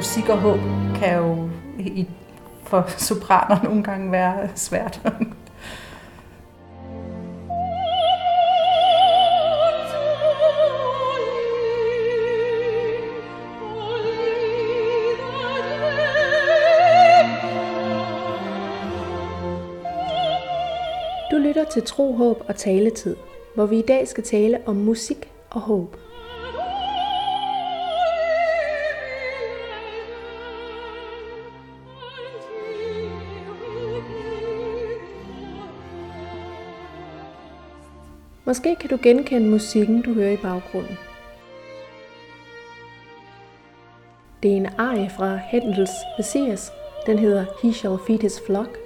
[0.00, 0.58] musik og håb
[0.96, 2.08] kan jo i,
[2.64, 5.00] for sopraner nogle gange være svært.
[21.30, 23.16] Du lytter til Tro, Håb og Taletid,
[23.54, 25.96] hvor vi i dag skal tale om musik og håb.
[38.50, 40.98] Måske kan du genkende musikken, du hører i baggrunden.
[44.42, 46.72] Det er en arie fra Händels Messias.
[47.06, 48.78] Den hedder He Shall Feed His Flock.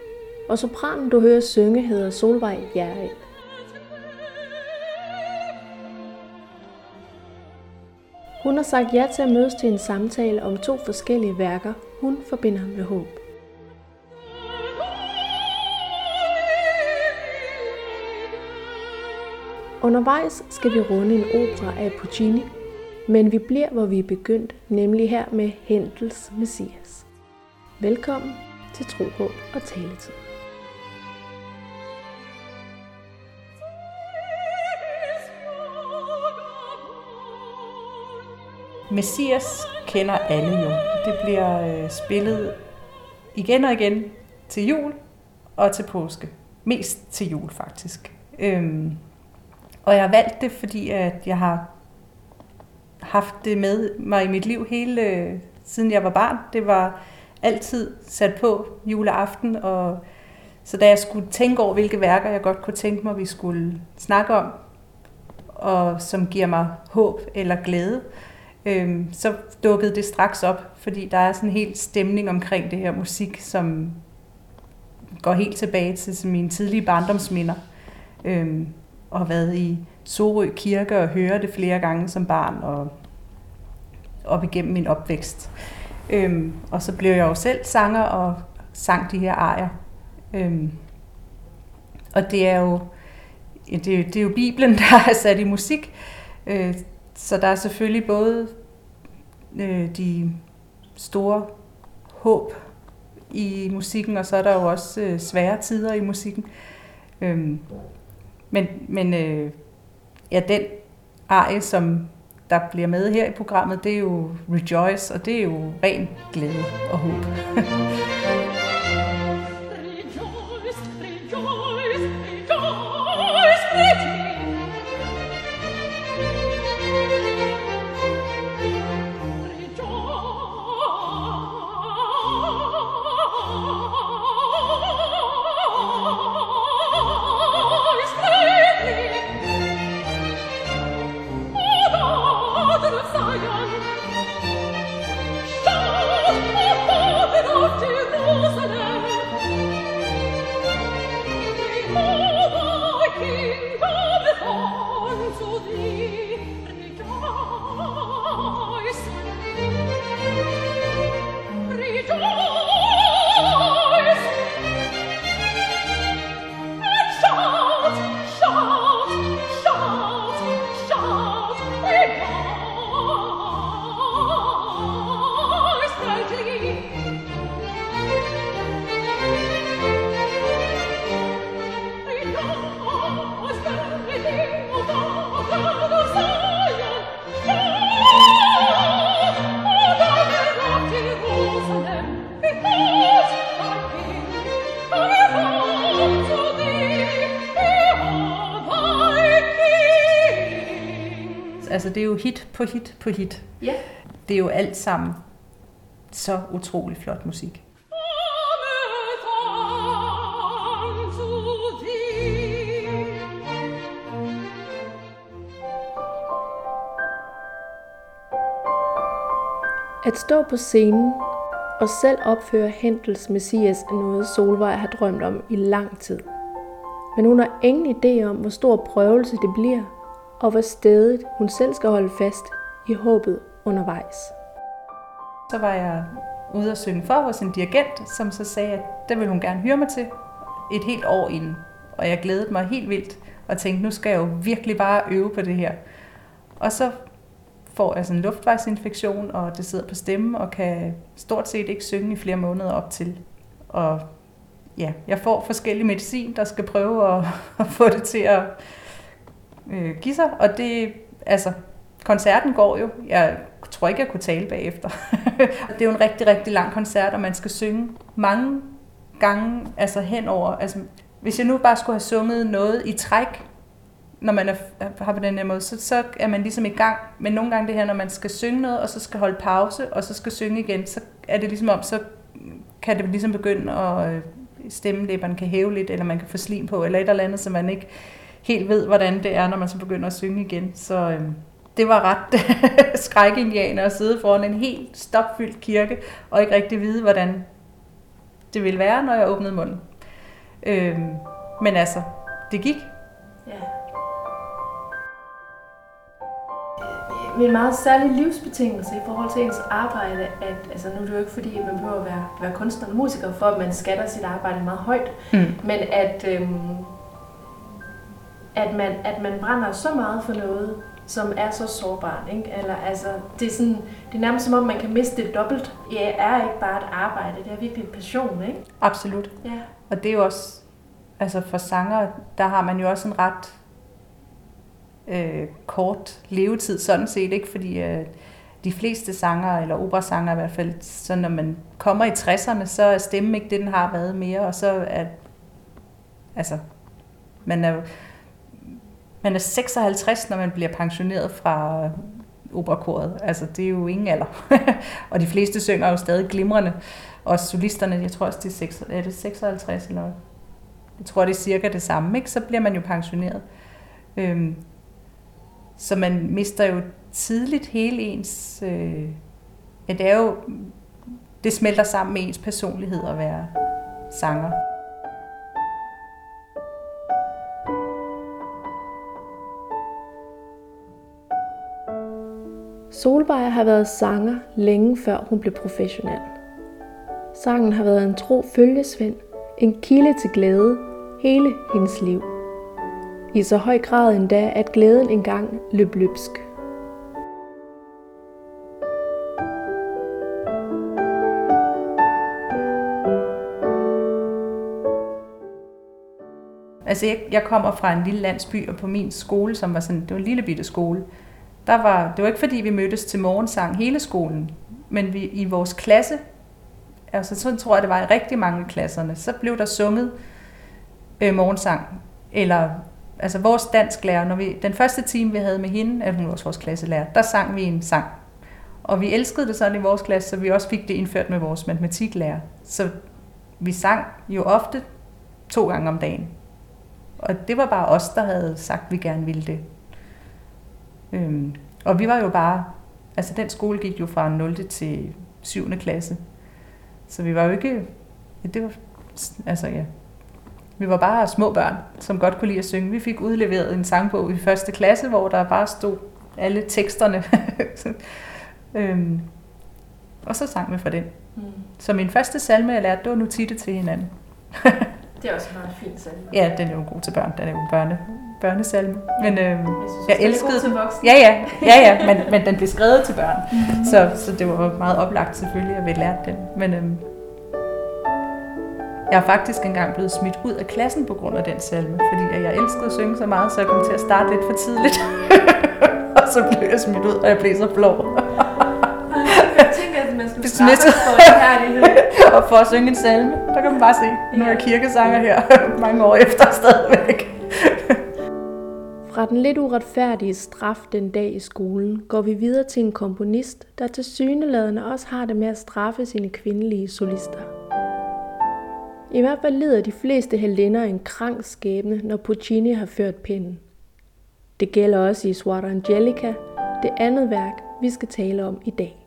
[0.49, 3.17] Og sopranen, du hører synge, hedder Solvej Jærild.
[8.43, 12.19] Hun har sagt ja til at mødes til en samtale om to forskellige værker, hun
[12.29, 13.24] forbinder med håb.
[19.85, 22.43] Undervejs skal vi runde en opera af Puccini,
[23.09, 27.07] men vi bliver, hvor vi er begyndt, nemlig her med Händels Messias.
[27.81, 28.33] Velkommen
[28.75, 30.13] til Tro, Håb og Taletid.
[38.91, 40.71] Messias kender alle jo.
[41.05, 42.55] Det bliver øh, spillet
[43.35, 44.05] igen og igen
[44.49, 44.93] til jul
[45.57, 46.29] og til påske.
[46.65, 48.17] Mest til jul faktisk.
[48.39, 48.99] Øhm,
[49.85, 51.69] og jeg har valgt det, fordi at jeg har
[53.03, 56.37] haft det med mig i mit liv hele øh, siden jeg var barn.
[56.53, 57.01] Det var
[57.43, 59.99] altid sat på juleaften, og
[60.65, 63.81] så da jeg skulle tænke over, hvilke værker jeg godt kunne tænke mig, vi skulle
[63.97, 64.53] snakke om,
[65.49, 68.03] og som giver mig håb eller glæde,
[68.67, 69.35] øh, så
[69.65, 73.41] dukkede det straks op, fordi der er sådan en helt stemning omkring det her musik,
[73.41, 73.93] som
[75.23, 77.55] går helt tilbage til mine tidlige barndomsminder.
[78.25, 78.67] Øh,
[79.15, 82.93] og har været i Sorø Kirke og høre det flere gange som barn og
[84.25, 85.51] op igennem min opvækst.
[86.11, 88.35] Øhm, og så blev jeg jo selv sanger og
[88.73, 89.69] sang de her arier.
[90.35, 90.73] Øhm,
[92.15, 92.81] og det er jo
[93.71, 95.93] det, er, det er jo Bibelen, der er sat i musik.
[96.47, 96.75] Øh,
[97.15, 98.49] så der er selvfølgelig både
[99.57, 100.33] øh, de
[100.95, 101.47] store
[102.13, 102.53] håb
[103.31, 106.45] i musikken, og så er der jo også øh, svære tider i musikken.
[107.21, 107.61] Øhm,
[108.55, 109.51] men men øh,
[110.33, 110.61] ja, den
[111.29, 112.01] arie, som
[112.51, 116.09] der bliver med her i programmet, det er jo Rejoice, og det er jo ren
[116.33, 117.25] glæde og håb.
[201.85, 203.43] Altså det er jo hit på hit på hit.
[203.63, 203.75] Ja.
[204.29, 205.13] Det er jo alt sammen
[206.13, 207.63] så utrolig flot musik.
[220.07, 221.13] At stå på scenen
[221.81, 226.21] og selv opføre Händels Messias er noget, Solvej har drømt om i lang tid.
[227.17, 229.94] Men hun har ingen idé om, hvor stor prøvelse det bliver,
[230.45, 232.45] og hvor stedet hun selv skal holde fast
[232.89, 234.17] i håbet undervejs.
[235.51, 236.05] Så var jeg
[236.55, 239.61] ude og synge for hos en dirigent, som så sagde, at det ville hun gerne
[239.61, 240.07] høre mig til
[240.73, 241.57] et helt år inden.
[241.99, 243.19] Og jeg glædede mig helt vildt
[243.49, 245.73] og tænkte, nu skal jeg jo virkelig bare øve på det her.
[246.57, 246.91] Og så
[247.75, 251.85] får jeg sådan en luftvejsinfektion, og det sidder på stemmen, og kan stort set ikke
[251.85, 253.19] synge i flere måneder op til.
[253.69, 254.01] Og
[254.79, 257.25] ja, jeg får forskellige medicin, der skal prøve at,
[257.61, 258.43] at få det til at
[259.73, 260.93] øh, give sig, og det,
[261.27, 261.53] altså,
[262.05, 262.89] koncerten går jo.
[263.07, 263.37] Jeg
[263.71, 264.89] tror ikke, jeg kunne tale bagefter.
[265.73, 268.61] det er jo en rigtig, rigtig lang koncert, og man skal synge mange
[269.21, 270.51] gange, altså henover.
[270.51, 270.79] Altså,
[271.21, 273.43] hvis jeg nu bare skulle have sunget noget i træk,
[274.21, 274.55] når man er,
[275.01, 276.97] har på den her måde, så, så er man ligesom i gang.
[277.19, 279.93] Men nogle gange det her, når man skal synge noget, og så skal holde pause,
[279.93, 282.01] og så skal synge igen, så er det ligesom om, så
[282.83, 284.21] kan det ligesom begynde at øh,
[284.69, 287.51] stemmelæberne kan hæve lidt, eller man kan få slim på, eller et eller andet, så
[287.51, 287.89] man ikke
[288.45, 290.71] helt ved, hvordan det er, når man så begynder at synge igen.
[290.75, 291.21] Så øh,
[291.77, 292.41] det var ret
[293.05, 295.99] skrækindianer at sidde foran en helt stopfyldt kirke,
[296.31, 297.45] og ikke rigtig vide, hvordan
[298.55, 299.81] det ville være, når jeg åbnede munden.
[300.67, 300.99] Øh,
[301.63, 302.03] men altså,
[302.51, 302.77] det gik.
[303.47, 303.53] Ja.
[307.41, 311.19] en meget særlig livsbetingelse i forhold til ens arbejde, at altså nu er det jo
[311.19, 314.07] ikke fordi, at man behøver at være, være kunstner og musiker, for at man skatter
[314.07, 315.39] sit arbejde meget højt, mm.
[315.65, 316.77] men at, øhm,
[318.57, 322.23] at, man, at man brænder så meget for noget, som er så sårbart.
[322.33, 322.53] Ikke?
[322.59, 323.09] Eller, altså,
[323.41, 325.75] det, er sådan, det er nærmest som om, man kan miste det dobbelt.
[325.91, 328.43] Det er ikke bare et arbejde, det er virkelig en passion.
[328.49, 328.65] Ikke?
[328.81, 329.31] Absolut.
[329.45, 329.61] Ja.
[329.91, 330.61] Og det er jo også,
[331.21, 332.07] altså for sanger,
[332.39, 333.55] der har man jo også en ret
[335.09, 337.49] øh, kort levetid sådan set, ikke?
[337.49, 338.07] Fordi øh,
[338.65, 342.83] de fleste sanger, eller operasanger i hvert fald, så når man kommer i 60'erne, så
[342.83, 345.07] er stemmen ikke det, den har været mere, og så er,
[346.37, 346.59] altså,
[347.45, 347.81] man er,
[349.25, 351.89] man er 56, når man bliver pensioneret fra
[352.55, 353.19] operakoret.
[353.23, 354.47] Altså, det er jo ingen alder.
[355.11, 356.73] og de fleste synger jo stadig glimrende.
[357.25, 360.11] Og solisterne, jeg tror også, det er, 6, er det 56 eller
[360.99, 362.31] jeg tror, det er cirka det samme, ikke?
[362.31, 363.43] Så bliver man jo pensioneret.
[364.17, 364.57] Øhm,
[365.77, 366.81] så man mister jo
[367.13, 368.63] tidligt hele ens...
[368.67, 369.09] Øh,
[369.89, 370.37] ja, det er jo...
[371.45, 373.47] Det smelter sammen med ens personlighed at være
[374.21, 374.51] sanger.
[383.03, 386.19] Solvej har været sanger længe før hun blev professionel.
[387.45, 389.15] Sangen har været en tro følgesvend,
[389.59, 390.79] en kilde til glæde
[391.23, 392.23] hele hendes liv.
[393.35, 396.31] I så høj grad endda, at glæden engang løb løbsk.
[406.87, 410.01] Altså jeg, jeg kommer fra en lille landsby, og på min skole, som var sådan,
[410.01, 411.05] det var en lille bitte skole,
[411.67, 414.51] der var, det var ikke fordi, vi mødtes til morgensang hele skolen,
[414.91, 416.19] men vi, i vores klasse,
[417.13, 420.13] altså sådan tror jeg, det var i rigtig mange klasserne, så blev der sunget
[421.21, 421.87] øh, morgensang,
[422.33, 422.71] eller
[423.19, 426.41] altså vores dansklærer, når vi, den første time, vi havde med hende, at hun var
[426.45, 428.05] vores klasselærer, der sang vi en sang.
[428.85, 431.39] Og vi elskede det sådan i vores klasse, så vi også fik det indført med
[431.39, 432.41] vores matematiklærer.
[432.65, 432.89] Så
[433.61, 434.83] vi sang jo ofte
[435.49, 436.29] to gange om dagen.
[437.19, 439.61] Og det var bare os, der havde sagt, at vi gerne ville det.
[441.15, 442.65] Øhm, og vi var jo bare,
[443.17, 444.69] altså den skole gik jo fra 0.
[444.69, 445.71] til 7.
[445.71, 446.17] klasse.
[447.09, 447.83] Så vi var jo ikke,
[448.45, 448.73] ja, det var,
[449.47, 449.85] altså ja,
[450.79, 452.91] vi var bare små børn, som godt kunne lide at synge.
[452.91, 455.97] Vi fik udleveret en sangbog i første klasse, hvor der bare stod
[456.39, 457.25] alle teksterne.
[458.75, 459.21] øhm,
[460.27, 461.05] og så sang vi for den.
[461.37, 461.43] Mm.
[461.79, 464.11] Så min første salme, jeg lærte, det var nu titte til hinanden.
[465.25, 466.23] det er også en meget fin salme.
[466.33, 467.33] Ja, den er jo god til børn.
[467.39, 467.99] Den er jo en børne,
[468.41, 468.95] børnesalme.
[469.23, 470.73] Men øhm, jeg, synes, jeg elskede den.
[471.05, 471.33] Ja, ja,
[471.71, 473.37] ja, ja men, men den blev skrevet til børn.
[473.53, 473.85] Mm.
[473.85, 476.37] Så, så det var meget oplagt selvfølgelig, at vi lærte den.
[476.57, 476.99] Men øhm,
[479.13, 482.45] jeg er faktisk engang blevet smidt ud af klassen på grund af den salme, fordi
[482.45, 484.99] jeg elskede at synge så meget, så jeg kom til at starte lidt for tidligt.
[486.19, 488.19] og så blev jeg smidt ud, og jeg blev så blå.
[489.59, 492.04] jeg tænker, at man skulle starte for
[492.37, 495.19] og for at synge en salme, der kan man bare se, nu er jeg kirkesanger
[495.19, 495.41] her
[495.87, 497.31] mange år efter stadigvæk.
[499.11, 503.67] Fra den lidt uretfærdige straf den dag i skolen, går vi videre til en komponist,
[503.79, 507.41] der til syneladende også har det med at straffe sine kvindelige solister.
[509.13, 513.61] I hvert fald lider de fleste heldinder en krank skæbne, når Puccini har ført pinden.
[514.61, 516.35] Det gælder også i Suor Angelica,
[516.83, 519.04] det andet værk, vi skal tale om i dag.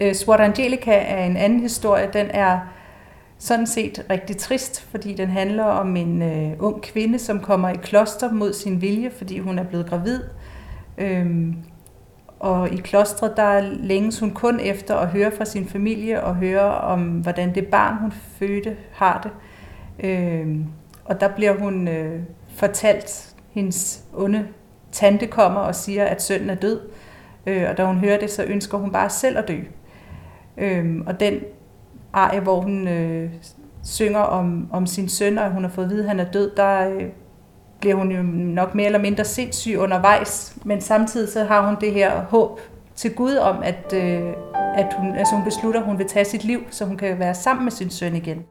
[0.00, 2.10] Øh, Suor Angelica er en anden historie.
[2.12, 2.58] Den er
[3.38, 7.76] sådan set rigtig trist, fordi den handler om en øh, ung kvinde, som kommer i
[7.82, 10.20] kloster mod sin vilje, fordi hun er blevet gravid.
[10.98, 11.56] Øhm,
[12.40, 16.74] og i klostret, der længes hun kun efter at høre fra sin familie og høre
[16.74, 19.30] om, hvordan det barn, hun fødte, har det.
[20.10, 20.66] Øhm,
[21.04, 22.20] og der bliver hun øh,
[22.54, 24.46] fortalt hendes onde
[24.92, 26.80] tante kommer og siger, at sønnen er død.
[27.46, 29.58] Øh, og da hun hører det, så ønsker hun bare selv at dø.
[30.58, 31.40] Øh, og den
[32.12, 33.30] arie, hvor hun øh,
[33.82, 36.50] synger om, om sin søn, og hun har fået at vide, at han er død,
[36.56, 37.04] der øh,
[37.80, 40.56] bliver hun jo nok mere eller mindre sindssyg undervejs.
[40.64, 42.60] Men samtidig så har hun det her håb
[42.94, 44.32] til Gud om, at, øh,
[44.76, 47.34] at hun, altså hun beslutter, at hun vil tage sit liv, så hun kan være
[47.34, 48.44] sammen med sin søn igen.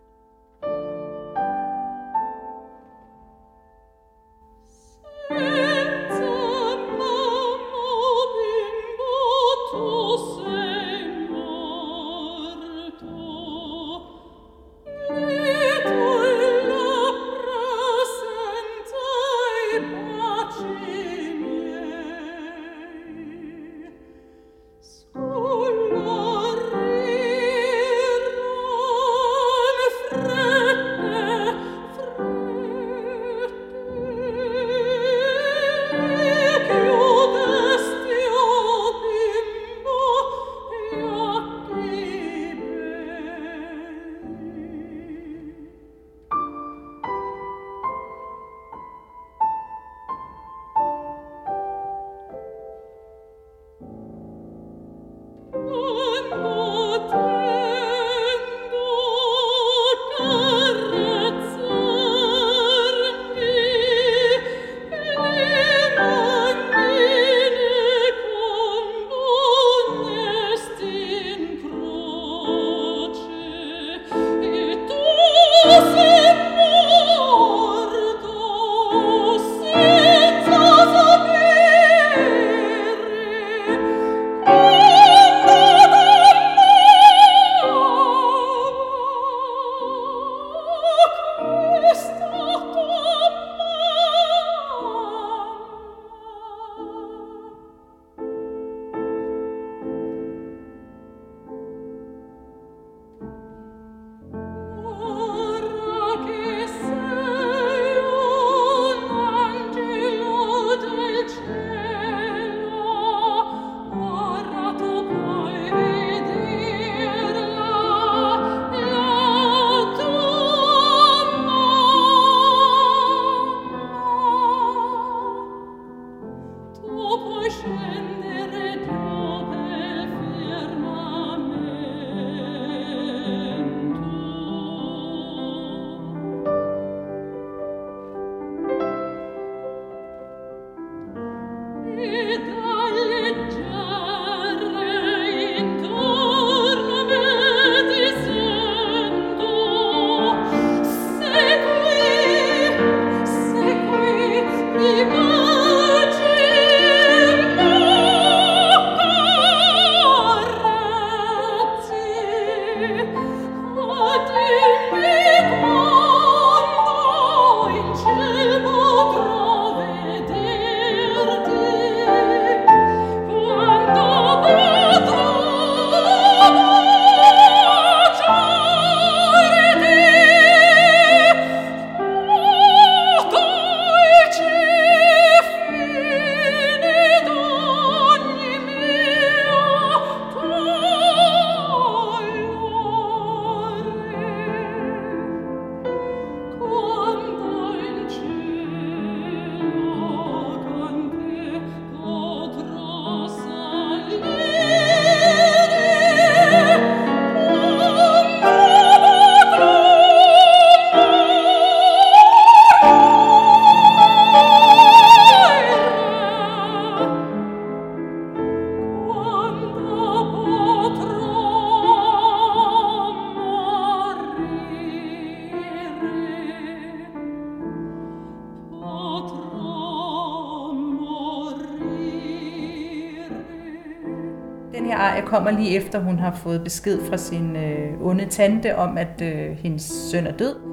[235.25, 239.57] Kommer lige efter, hun har fået besked fra sin øh, onde tante om, at øh,
[239.57, 240.72] hendes søn er død.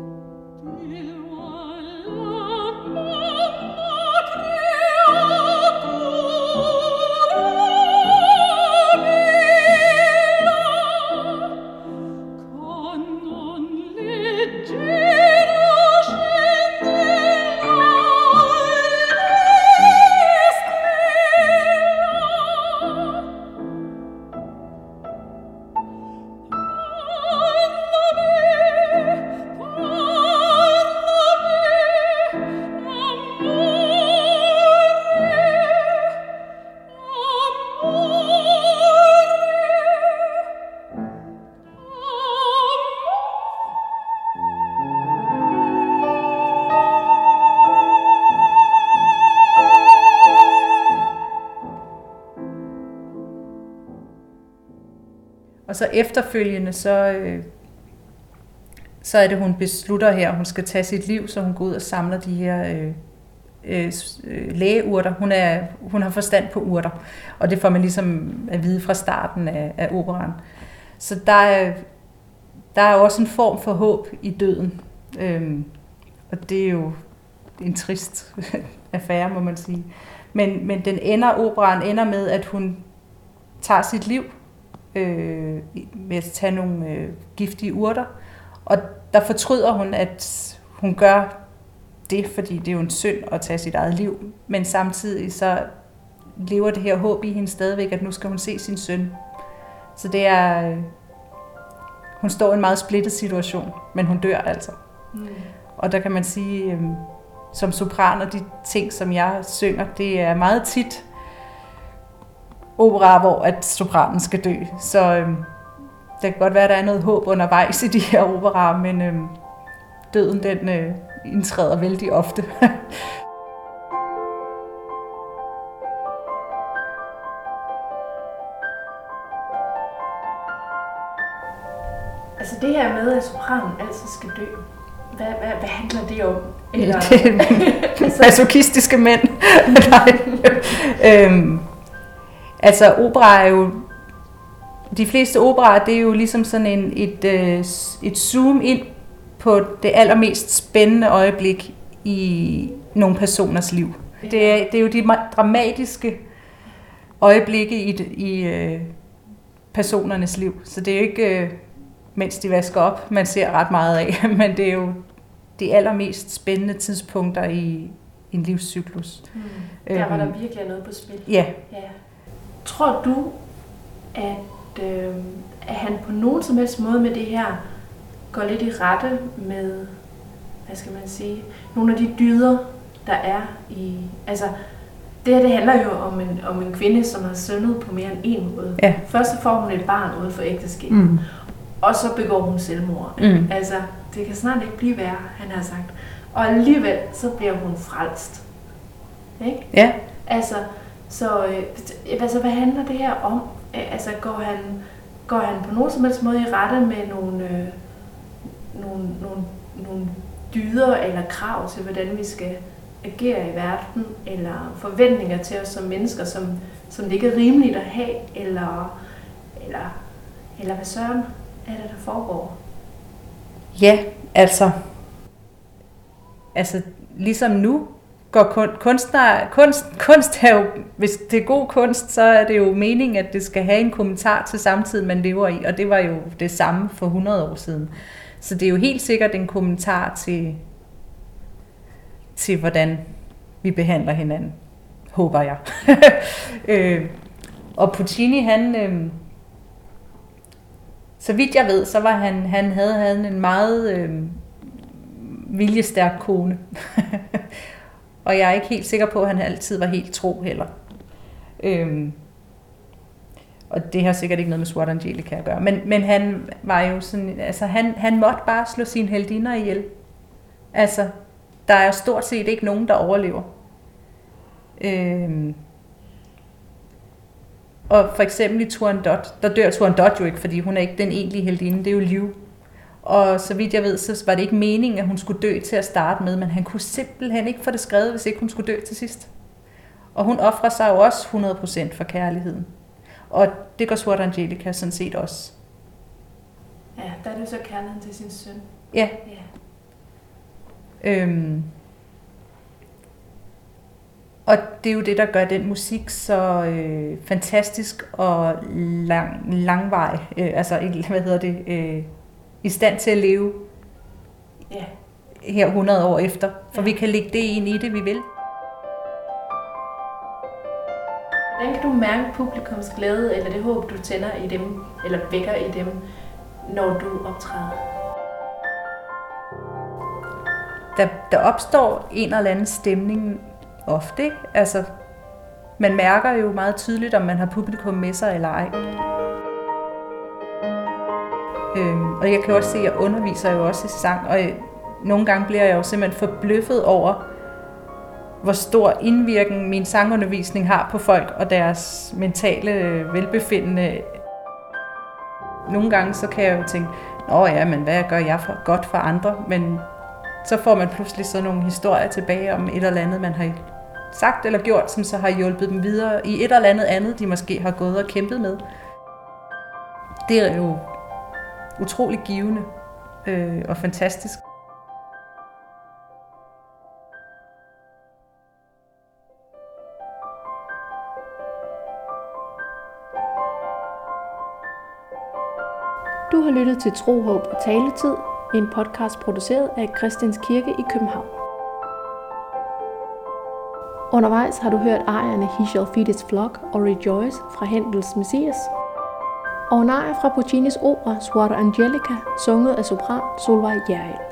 [55.81, 57.43] Så efterfølgende, så, øh,
[59.03, 61.65] så er det, hun beslutter her, at hun skal tage sit liv, så hun går
[61.65, 62.93] ud og samler de her øh,
[63.65, 63.93] øh,
[64.25, 65.15] øh, lægeurter.
[65.19, 66.91] Hun, er, hun har forstand på urter,
[67.39, 70.31] og det får man ligesom at vide fra starten af, af operan.
[70.99, 71.73] Så der er,
[72.75, 74.81] der er også en form for håb i døden.
[75.21, 75.65] Øhm,
[76.33, 76.93] og det er jo
[77.61, 78.35] en trist
[78.93, 79.85] affære, må man sige.
[80.33, 82.77] Men, men den ender, operan ender med, at hun
[83.61, 84.25] tager sit liv
[84.95, 85.59] øh,
[85.95, 88.05] med at tage nogle øh, giftige urter.
[88.65, 88.79] Og
[89.13, 91.37] der fortryder hun, at hun gør
[92.11, 94.33] det, fordi det er jo en synd at tage sit eget liv.
[94.47, 95.63] Men samtidig så
[96.37, 99.13] lever det her håb i hende stadigvæk, at nu skal hun se sin søn.
[99.97, 100.71] Så det er...
[100.71, 100.79] Øh,
[102.21, 104.73] hun står i en meget splittet situation, men hun dør altså.
[105.15, 105.29] Mm.
[105.77, 106.81] Og der kan man sige, øh,
[107.53, 111.05] som sopran og de ting, som jeg synger, det er meget tit
[112.81, 114.55] opera, hvor at sopranen skal dø.
[114.81, 115.29] Så øh,
[116.23, 119.03] det kan godt være, at der er noget håb undervejs i de her operaer, men
[119.03, 119.15] øh,
[120.15, 120.93] døden den øh,
[121.25, 122.45] indtræder vældig ofte.
[132.41, 134.47] altså det her med, at sopranen altid skal dø,
[135.17, 136.37] hvad, hvad, hvad handler det om?
[136.75, 136.97] Eller...
[136.97, 139.21] Altså- masochistiske mænd.
[139.91, 140.19] Nej.
[141.05, 141.61] øhm,
[142.62, 143.71] altså opera er jo
[144.97, 147.64] de fleste operaer, det er jo ligesom sådan en, et, øh,
[148.02, 148.83] et zoom ind
[149.38, 151.75] på det allermest spændende øjeblik
[152.05, 153.95] i nogle personers liv.
[154.31, 155.05] Det er, det er jo de
[155.37, 156.21] dramatiske
[157.21, 158.81] øjeblikke i, i øh,
[159.73, 160.61] personernes liv.
[160.65, 161.50] Så det er jo ikke, øh,
[162.15, 164.93] mens de vasker op, man ser ret meget af, men det er jo
[165.61, 167.91] de allermest spændende tidspunkter i
[168.32, 169.23] en livscyklus.
[169.35, 169.41] Mm.
[169.89, 171.21] Der var der øhm, virkelig noget på spil.
[171.28, 171.47] Ja.
[171.73, 171.78] ja.
[172.71, 173.25] Tror du,
[174.15, 175.15] at, øh,
[175.67, 177.47] at han på nogen som helst måde med det her
[178.33, 179.87] går lidt i rette med,
[180.67, 181.43] hvad skal man sige,
[181.75, 182.59] nogle af de dyder,
[183.06, 184.45] der er i, altså
[185.26, 188.13] det her det handler jo om en, om en kvinde, som har syndet på mere
[188.13, 188.76] end en måde.
[188.83, 188.95] Ja.
[189.09, 191.19] Først så får hun et barn uden for ægteskab, mm.
[191.80, 193.15] og så begår hun selvmord.
[193.19, 193.49] Mm.
[193.50, 193.75] Altså,
[194.15, 195.95] det kan snart ikke blive værre, han har sagt.
[196.35, 198.43] Og alligevel, så bliver hun frelst.
[199.47, 199.67] Ikke?
[199.75, 199.93] Ja.
[200.26, 200.54] Altså,
[201.11, 201.63] så øh,
[202.21, 203.41] altså, hvad handler det her om?
[203.75, 204.57] Altså, går han,
[205.27, 207.69] går han på nogen som helst måde i rette med nogle, øh,
[208.83, 209.45] nogle, nogle,
[209.89, 210.07] nogle
[210.55, 212.57] dyder eller krav til, hvordan vi skal
[213.05, 216.59] agere i verden, eller forventninger til os som mennesker, som,
[216.91, 219.01] som det ikke er rimeligt at have, eller,
[219.67, 220.01] eller,
[220.61, 221.23] eller hvad søren
[221.67, 222.57] er det, der foregår?
[223.81, 223.99] Ja,
[224.35, 224.71] altså,
[226.55, 226.83] altså
[227.17, 227.89] ligesom nu
[228.30, 230.66] går kun, kunstner, kunst, kunst er jo,
[230.97, 233.90] hvis det er god kunst, så er det jo meningen, at det skal have en
[233.90, 237.54] kommentar til samtiden, man lever i, og det var jo det samme for 100 år
[237.54, 237.90] siden.
[238.40, 240.54] Så det er jo helt sikkert en kommentar til,
[242.36, 242.99] til hvordan
[243.62, 244.52] vi behandler hinanden,
[245.12, 245.56] håber jeg.
[246.69, 247.06] øh,
[247.76, 249.10] og Puccini, han, øh,
[251.19, 254.10] så vidt jeg ved, så var han, han havde, havde en meget øh,
[255.58, 256.58] viljestærk kone.
[258.30, 260.66] og jeg er ikke helt sikker på, at han altid var helt tro heller.
[261.62, 262.12] Øhm,
[263.71, 265.60] og det har sikkert ikke noget med Swat Angelica at gøre.
[265.60, 269.84] Men, men han var jo sådan, altså han, han måtte bare slå sine heldinder ihjel.
[270.75, 271.08] Altså,
[271.69, 273.43] der er stort set ikke nogen, der overlever.
[274.80, 275.54] Øhm,
[277.88, 281.12] og for eksempel i Turandot, der dør Turandot jo ikke, fordi hun er ikke den
[281.12, 282.36] egentlige heldinde, det er jo Liv.
[283.02, 285.76] Og så vidt jeg ved, så var det ikke meningen, at hun skulle dø til
[285.76, 288.73] at starte med, men han kunne simpelthen ikke få det skrevet, hvis ikke hun skulle
[288.73, 289.28] dø til sidst.
[290.15, 292.67] Og hun offrer sig jo også 100% for kærligheden.
[293.30, 295.52] Og det gør Swart Angelica sådan set også.
[296.99, 298.63] Ja, der er det så kærligheden til sin søn.
[298.95, 299.08] Ja.
[299.26, 299.43] ja.
[301.04, 301.65] Øhm,
[304.47, 308.56] og det er jo det, der gør den musik så øh, fantastisk og
[309.06, 312.04] lang, langvej, øh, altså hvad hedder det, øh,
[312.63, 313.53] i stand til at leve
[314.71, 314.85] ja.
[315.43, 316.51] her 100 år efter.
[316.73, 316.85] For ja.
[316.85, 318.21] vi kan lægge det ind i det, vi vil.
[321.57, 325.55] Hvordan kan du mærke publikums glæde, eller det håb, du tænder i dem, eller vækker
[325.55, 325.87] i dem,
[326.75, 327.71] når du optræder?
[330.97, 333.41] Der, der opstår en eller anden stemning
[333.87, 334.37] ofte, ikke?
[334.55, 334.85] Altså,
[335.79, 338.71] man mærker jo meget tydeligt, om man har publikum med sig eller ej.
[342.21, 344.52] Og jeg kan også se, at jeg underviser jo også i sang, og øh,
[345.04, 347.26] nogle gange bliver jeg jo simpelthen forbløffet over,
[348.43, 354.00] hvor stor indvirkning min sangundervisning har på folk og deres mentale øh, velbefindende.
[355.71, 356.89] nogle gange så kan jeg jo tænke,
[357.28, 359.35] Nå ja, men hvad gør jeg for, godt for andre?
[359.49, 359.80] Men
[360.45, 363.50] så får man pludselig sådan nogle historier tilbage om et eller andet, man har
[364.13, 367.26] sagt eller gjort, som så har hjulpet dem videre i et eller andet andet, de
[367.26, 368.56] måske har gået og kæmpet med.
[370.28, 370.78] Det er jo
[371.80, 372.62] utrolig givende
[373.26, 374.38] øh, og fantastisk.
[386.32, 388.14] Du har lyttet til Tro, Håb og Taletid,
[388.54, 391.26] en podcast produceret af Christians Kirke i København.
[394.12, 398.56] Undervejs har du hørt ejerne He Shall Feed His Flock og Rejoice fra Hendels Messias,
[399.71, 404.25] og en ejer fra Puccinis opera Suara Angelica, sunget af sopran Solvej Gjerrild.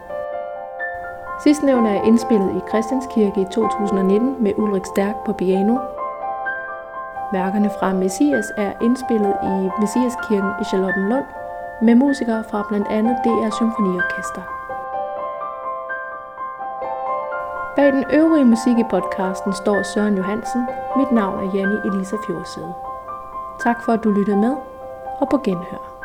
[1.42, 5.76] Sidstnævnte er indspillet i Christianskirke i 2019 med Ulrik Stærk på piano.
[7.32, 11.24] Værkerne fra Messias er indspillet i Messiaskirken i Charlottenlund
[11.82, 14.42] med musikere fra blandt andet DR Symfoniorkester.
[17.76, 20.62] Bag den øvrige musik i podcasten står Søren Johansen.
[20.96, 22.74] Mit navn er Janni Elisa Fjordsæde.
[23.64, 24.54] Tak for at du lyttede med,
[25.20, 25.97] og på genhør.